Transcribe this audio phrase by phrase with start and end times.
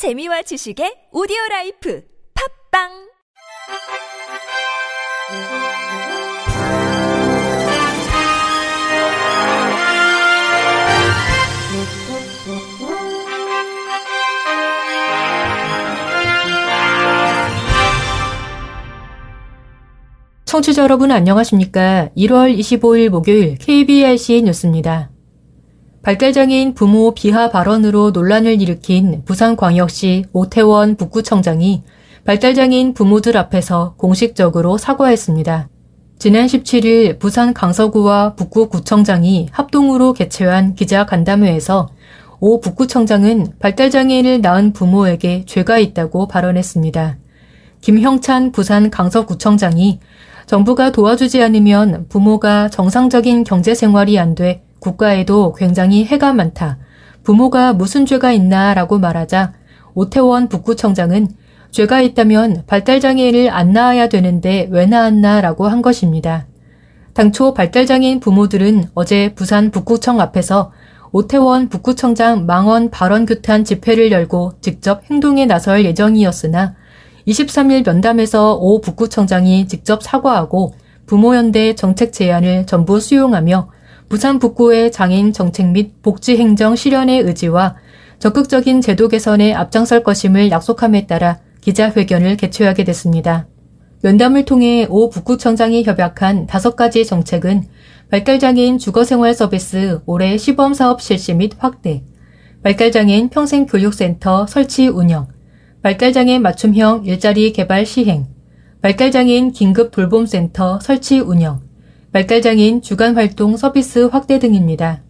[0.00, 2.02] 재미와 지식의 오디오 라이프
[2.72, 2.88] 팝빵
[20.46, 22.08] 청취자 여러분 안녕하십니까?
[22.16, 25.09] 1월 25일 목요일 KBRC 뉴스입니다.
[26.02, 31.82] 발달장애인 부모 비하 발언으로 논란을 일으킨 부산광역시 오태원 북구청장이
[32.24, 35.68] 발달장애인 부모들 앞에서 공식적으로 사과했습니다.
[36.18, 41.90] 지난 17일 부산 강서구와 북구구청장이 합동으로 개최한 기자 간담회에서
[42.40, 47.18] 오 북구청장은 발달장애인을 낳은 부모에게 죄가 있다고 발언했습니다.
[47.82, 50.00] 김형찬 부산 강서구청장이
[50.46, 56.78] 정부가 도와주지 않으면 부모가 정상적인 경제 생활이 안 돼 국가에도 굉장히 해가 많다.
[57.22, 59.52] 부모가 무슨 죄가 있나 라고 말하자
[59.94, 61.28] 오태원 북구청장은
[61.70, 66.46] 죄가 있다면 발달장애인을 안 낳아야 되는데 왜 낳았나 라고 한 것입니다.
[67.12, 70.72] 당초 발달장애인 부모들은 어제 부산 북구청 앞에서
[71.12, 76.74] 오태원 북구청장 망원 발언 규탄 집회를 열고 직접 행동에 나설 예정이었으나
[77.26, 80.74] 23일 면담에서 오 북구청장이 직접 사과하고
[81.06, 83.68] 부모연대 정책 제안을 전부 수용하며
[84.10, 87.76] 부산 북구의 장애인 정책 및 복지 행정 실현의 의지와
[88.18, 93.46] 적극적인 제도 개선에 앞장설 것임을 약속함에 따라 기자회견을 개최하게 됐습니다.
[94.02, 97.68] 면담을 통해 오 북구청장이 협약한 다섯 가지 정책은
[98.10, 102.02] 발달장애인 주거생활 서비스 올해 시범사업 실시 및 확대,
[102.64, 105.28] 발달장애인 평생교육센터 설치 운영,
[105.84, 108.26] 발달장애인 맞춤형 일자리 개발 시행,
[108.82, 111.69] 발달장애인 긴급 돌봄센터 설치 운영,
[112.12, 115.04] 발달장애인 주간활동 서비스 확대 등입니다.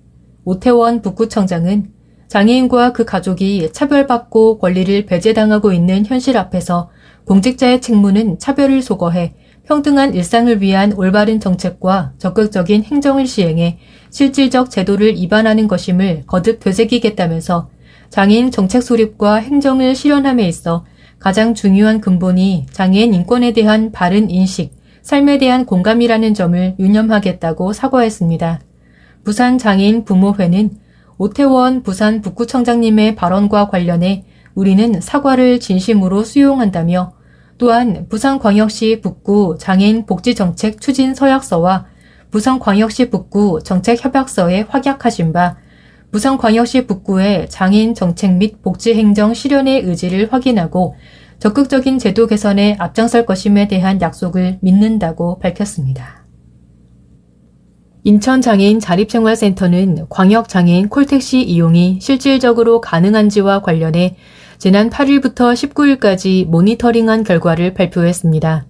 [0.44, 1.92] 오태원 북구청장은
[2.28, 6.90] 장애인과 그 가족이 차별받고 권리를 배제당하고 있는 현실 앞에서
[7.24, 9.34] 공직자의 책무는 차별을 소거해
[9.64, 13.78] 평등한 일상을 위한 올바른 정책과 적극적인 행정을 시행해
[14.10, 17.70] 실질적 제도를 입안하는 것임을 거듭 되새기겠다면서
[18.10, 20.84] 장애인 정책 수립과 행정을 실현함에 있어
[21.18, 24.72] 가장 중요한 근본이 장애인 인권에 대한 바른 인식,
[25.02, 28.60] 삶에 대한 공감이라는 점을 유념하겠다고 사과했습니다.
[29.24, 30.70] 부산 장애인 부모회는
[31.18, 34.24] 오태원 부산 북구청장님의 발언과 관련해
[34.54, 37.12] 우리는 사과를 진심으로 수용한다며
[37.58, 41.86] 또한 부산광역시 북구 장애인 복지정책 추진 서약서와
[42.30, 45.56] 부산광역시 북구 정책협약서에 확약하신 바
[46.10, 50.96] 부산광역시 북구의 장애인 정책 및 복지행정 실현의 의지를 확인하고
[51.40, 56.26] 적극적인 제도 개선에 앞장설 것임에 대한 약속을 믿는다고 밝혔습니다.
[58.04, 64.16] 인천장애인 자립생활센터는 광역장애인 콜택시 이용이 실질적으로 가능한지와 관련해
[64.58, 68.66] 지난 8일부터 19일까지 모니터링한 결과를 발표했습니다.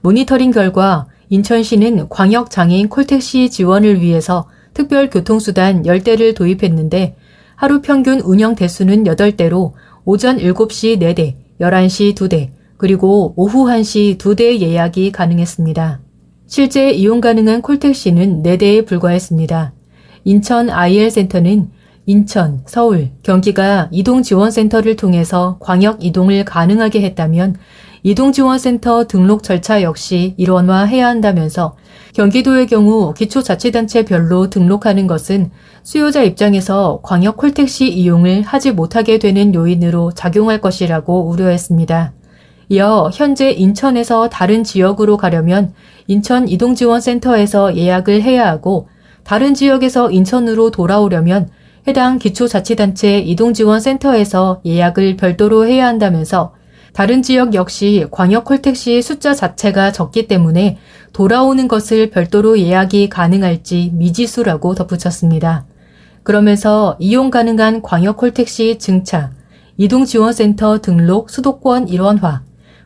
[0.00, 7.16] 모니터링 결과 인천시는 광역장애인 콜택시 지원을 위해서 특별 교통수단 10대를 도입했는데
[7.56, 9.72] 하루 평균 운영 대수는 8대로
[10.06, 16.00] 오전 7시 4대, 11시 2대, 그리고 오후 1시 2대 예약이 가능했습니다.
[16.46, 19.72] 실제 이용 가능한 콜택시는 4대에 불과했습니다.
[20.24, 21.70] 인천 IL센터는
[22.06, 27.56] 인천, 서울, 경기가 이동지원센터를 통해서 광역 이동을 가능하게 했다면
[28.02, 31.76] 이동지원센터 등록 절차 역시 일원화해야 한다면서
[32.14, 35.50] 경기도의 경우 기초자치단체별로 등록하는 것은
[35.82, 42.12] 수요자 입장에서 광역 콜택시 이용을 하지 못하게 되는 요인으로 작용할 것이라고 우려했습니다.
[42.68, 45.72] 이어 현재 인천에서 다른 지역으로 가려면
[46.08, 48.88] 인천 이동지원센터에서 예약을 해야 하고
[49.22, 51.48] 다른 지역에서 인천으로 돌아오려면
[51.86, 56.54] 해당 기초자치단체 이동지원센터에서 예약을 별도로 해야 한다면서
[56.96, 60.78] 다른 지역 역시 광역 콜택시 숫자 자체가 적기 때문에
[61.12, 65.66] 돌아오는 것을 별도로 예약이 가능할지 미지수라고 덧붙였습니다.
[66.22, 69.30] 그러면서 이용 가능한 광역 콜택시 증차,
[69.76, 72.44] 이동지원센터 등록 수도권 일원화,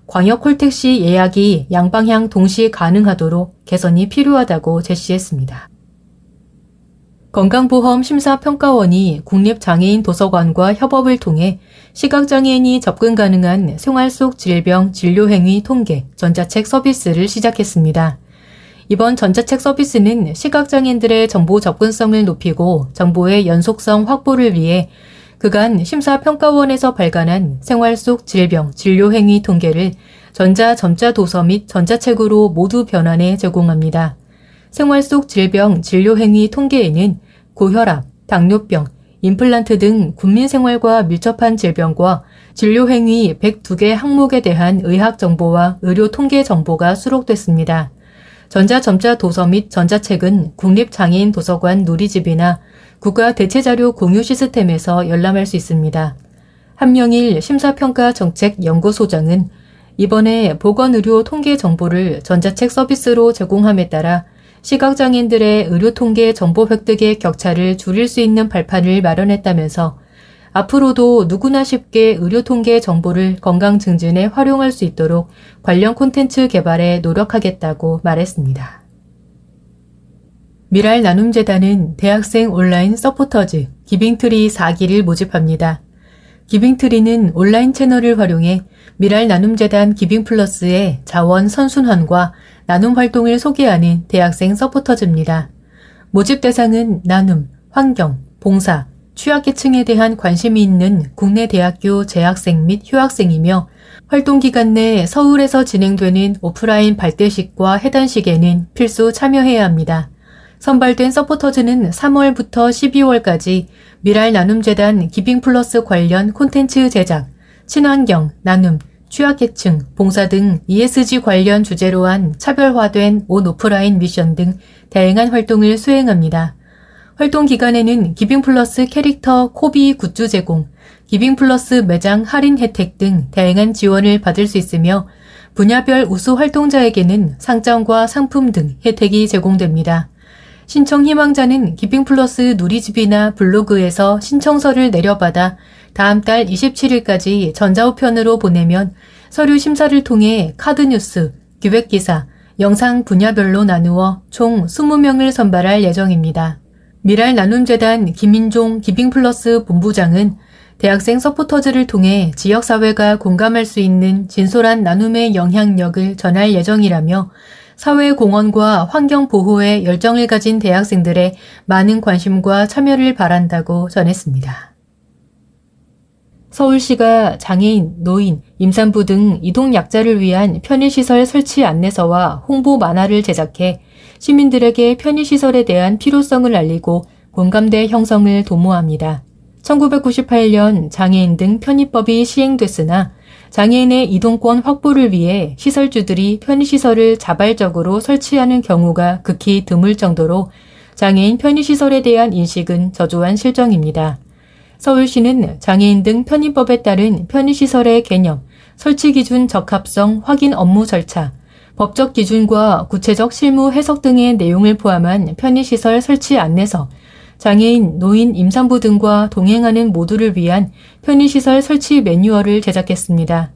[0.08, 5.69] 광역 콜택시 예약이 양방향 동시 가능하도록 개선이 필요하다고 제시했습니다.
[7.32, 11.60] 건강보험 심사평가원이 국립장애인 도서관과 협업을 통해
[11.92, 18.18] 시각장애인이 접근 가능한 생활 속 질병 진료행위 통계 전자책 서비스를 시작했습니다.
[18.88, 24.88] 이번 전자책 서비스는 시각장애인들의 정보 접근성을 높이고 정보의 연속성 확보를 위해
[25.38, 29.92] 그간 심사평가원에서 발간한 생활 속 질병 진료행위 통계를
[30.32, 34.16] 전자 점자 도서 및 전자책으로 모두 변환해 제공합니다.
[34.70, 37.18] 생활 속 질병 진료 행위 통계에는
[37.54, 38.86] 고혈압, 당뇨병,
[39.22, 42.22] 임플란트 등 국민 생활과 밀접한 질병과
[42.54, 47.90] 진료 행위 102개 항목에 대한 의학 정보와 의료 통계 정보가 수록됐습니다.
[48.48, 52.60] 전자점자 도서 및 전자책은 국립장애인 도서관 누리집이나
[52.98, 56.16] 국가 대체자료 공유 시스템에서 열람할 수 있습니다.
[56.74, 59.50] 한명일 심사평가 정책 연구소장은
[59.98, 64.24] 이번에 보건의료 통계 정보를 전자책 서비스로 제공함에 따라
[64.62, 69.98] 시각장애인들의 의료 통계 정보 획득의 격차를 줄일 수 있는 발판을 마련했다면서
[70.52, 75.28] 앞으로도 누구나 쉽게 의료 통계 정보를 건강 증진에 활용할 수 있도록
[75.62, 78.80] 관련 콘텐츠 개발에 노력하겠다고 말했습니다.
[80.72, 85.82] 밀알 나눔재단은 대학생 온라인 서포터즈 기빙트리 4기를 모집합니다.
[86.46, 88.62] 기빙트리는 온라인 채널을 활용해
[88.96, 92.32] 밀알 나눔재단 기빙플러스의 자원 선순환과
[92.70, 95.50] 나눔 활동을 소개하는 대학생 서포터즈입니다.
[96.12, 98.86] 모집 대상은 나눔, 환경, 봉사,
[99.16, 103.66] 취약계층에 대한 관심이 있는 국내 대학교 재학생 및 휴학생이며
[104.06, 110.08] 활동 기간 내 서울에서 진행되는 오프라인 발대식과 해단식에는 필수 참여해야 합니다.
[110.60, 113.66] 선발된 서포터즈는 3월부터 12월까지
[114.02, 117.26] 미랄 나눔재단 기빙플러스 관련 콘텐츠 제작,
[117.66, 118.78] 친환경, 나눔,
[119.10, 124.56] 취약계층, 봉사 등 ESG 관련 주제로 한 차별화된 온 오프라인 미션 등
[124.88, 126.54] 다양한 활동을 수행합니다.
[127.16, 130.68] 활동 기간에는 기빙플러스 캐릭터 코비 굿즈 제공,
[131.06, 135.08] 기빙플러스 매장 할인 혜택 등 다양한 지원을 받을 수 있으며
[135.54, 140.08] 분야별 우수 활동자에게는 상장과 상품 등 혜택이 제공됩니다.
[140.66, 145.56] 신청 희망자는 기빙플러스 누리집이나 블로그에서 신청서를 내려받아
[145.92, 148.94] 다음 달 27일까지 전자우편으로 보내면
[149.28, 152.26] 서류 심사를 통해 카드뉴스, 기획기사,
[152.58, 156.58] 영상 분야별로 나누어 총 20명을 선발할 예정입니다.
[157.02, 160.36] 미랄 나눔재단 김인종 기빙플러스 본부장은
[160.76, 167.30] 대학생 서포터즈를 통해 지역사회가 공감할 수 있는 진솔한 나눔의 영향력을 전할 예정이라며
[167.76, 174.69] 사회 공헌과 환경 보호에 열정을 가진 대학생들의 많은 관심과 참여를 바란다고 전했습니다.
[176.50, 183.80] 서울시가 장애인, 노인, 임산부 등 이동 약자를 위한 편의시설 설치 안내서와 홍보 만화를 제작해
[184.18, 189.22] 시민들에게 편의시설에 대한 필요성을 알리고 공감대 형성을 도모합니다.
[189.62, 193.12] 1998년 장애인 등 편의법이 시행됐으나
[193.50, 200.50] 장애인의 이동권 확보를 위해 시설주들이 편의시설을 자발적으로 설치하는 경우가 극히 드물 정도로
[200.94, 204.18] 장애인 편의시설에 대한 인식은 저조한 실정입니다.
[204.80, 208.40] 서울시는 장애인 등 편의법에 따른 편의시설의 개념,
[208.76, 211.32] 설치 기준 적합성 확인 업무 절차,
[211.76, 216.88] 법적 기준과 구체적 실무 해석 등의 내용을 포함한 편의시설 설치 안내서,
[217.36, 220.72] 장애인, 노인, 임산부 등과 동행하는 모두를 위한
[221.02, 223.52] 편의시설 설치 매뉴얼을 제작했습니다.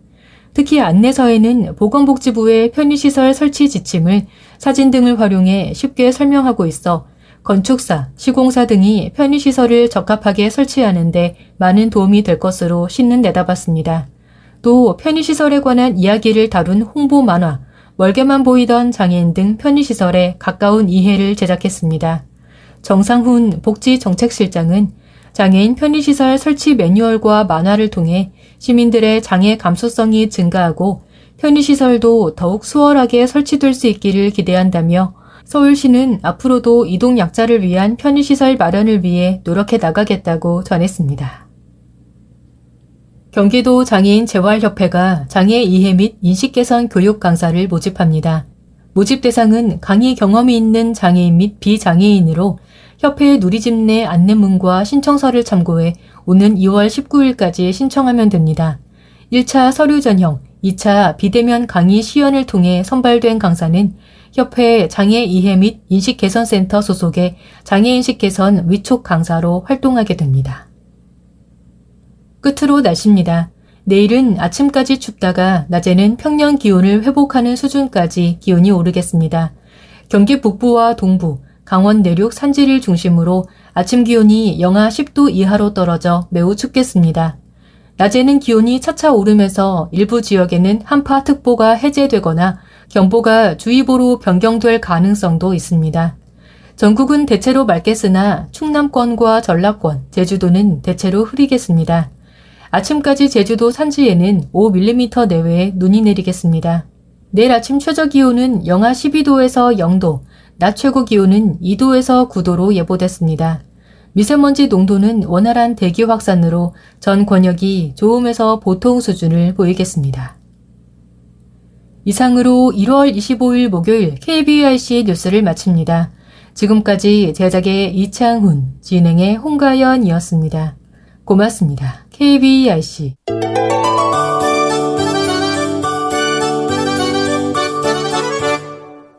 [0.53, 4.27] 특히 안내서에는 보건복지부의 편의시설 설치 지침을
[4.59, 7.06] 사진 등을 활용해 쉽게 설명하고 있어
[7.44, 14.08] 건축사, 시공사 등이 편의시설을 적합하게 설치하는데 많은 도움이 될 것으로 신는 내다봤습니다.
[14.62, 17.61] 또 편의시설에 관한 이야기를 다룬 홍보 만화,
[17.96, 22.25] 멀게만 보이던 장애인 등 편의시설에 가까운 이해를 제작했습니다.
[22.81, 24.93] 정상훈 복지정책실장은
[25.35, 31.02] 장애인 편의시설 설치 매뉴얼과 만화를 통해 시민들의 장애 감수성이 증가하고
[31.36, 35.13] 편의시설도 더욱 수월하게 설치될 수 있기를 기대한다며
[35.44, 41.44] 서울시는 앞으로도 이동 약자를 위한 편의시설 마련을 위해 노력해 나가겠다고 전했습니다.
[43.31, 48.46] 경기도 장애인 재활협회가 장애 이해 및 인식 개선 교육 강사를 모집합니다.
[48.94, 52.58] 모집 대상은 강의 경험이 있는 장애인 및 비장애인으로
[52.98, 55.94] 협회 누리집 내 안내문과 신청서를 참고해
[56.27, 58.79] 오는 2월 19일까지 신청하면 됩니다.
[59.32, 63.94] 1차 서류 전형, 2차 비대면 강의 시연을 통해 선발된 강사는
[64.33, 70.69] 협회 장애 이해 및 인식 개선 센터 소속의 장애 인식 개선 위촉 강사로 활동하게 됩니다.
[72.41, 73.51] 끝으로 날씨입니다.
[73.85, 79.53] 내일은 아침까지 춥다가 낮에는 평년 기온을 회복하는 수준까지 기온이 오르겠습니다.
[80.09, 87.39] 경기 북부와 동부, 강원 내륙 산지를 중심으로 아침 기온이 영하 10도 이하로 떨어져 매우 춥겠습니다.
[87.96, 92.58] 낮에는 기온이 차차 오르면서 일부 지역에는 한파특보가 해제되거나
[92.89, 96.17] 경보가 주의보로 변경될 가능성도 있습니다.
[96.77, 102.10] 전국은 대체로 맑겠으나 충남권과 전라권, 제주도는 대체로 흐리겠습니다.
[102.70, 106.86] 아침까지 제주도 산지에는 5mm 내외의 눈이 내리겠습니다.
[107.31, 110.22] 내일 아침 최저 기온은 영하 12도에서 0도,
[110.56, 113.63] 낮 최고 기온은 2도에서 9도로 예보됐습니다.
[114.15, 120.37] 미세먼지 농도는 원활한 대기 확산으로 전 권역이 좋음에서 보통 수준을 보이겠습니다.
[122.05, 126.13] 이상으로 1월 25일 목요일 KBRC 뉴스를 마칩니다.
[126.55, 130.77] 지금까지 제작의 이창훈, 진행의 홍가연이었습니다.
[131.25, 132.06] 고맙습니다.
[132.11, 133.17] KBRC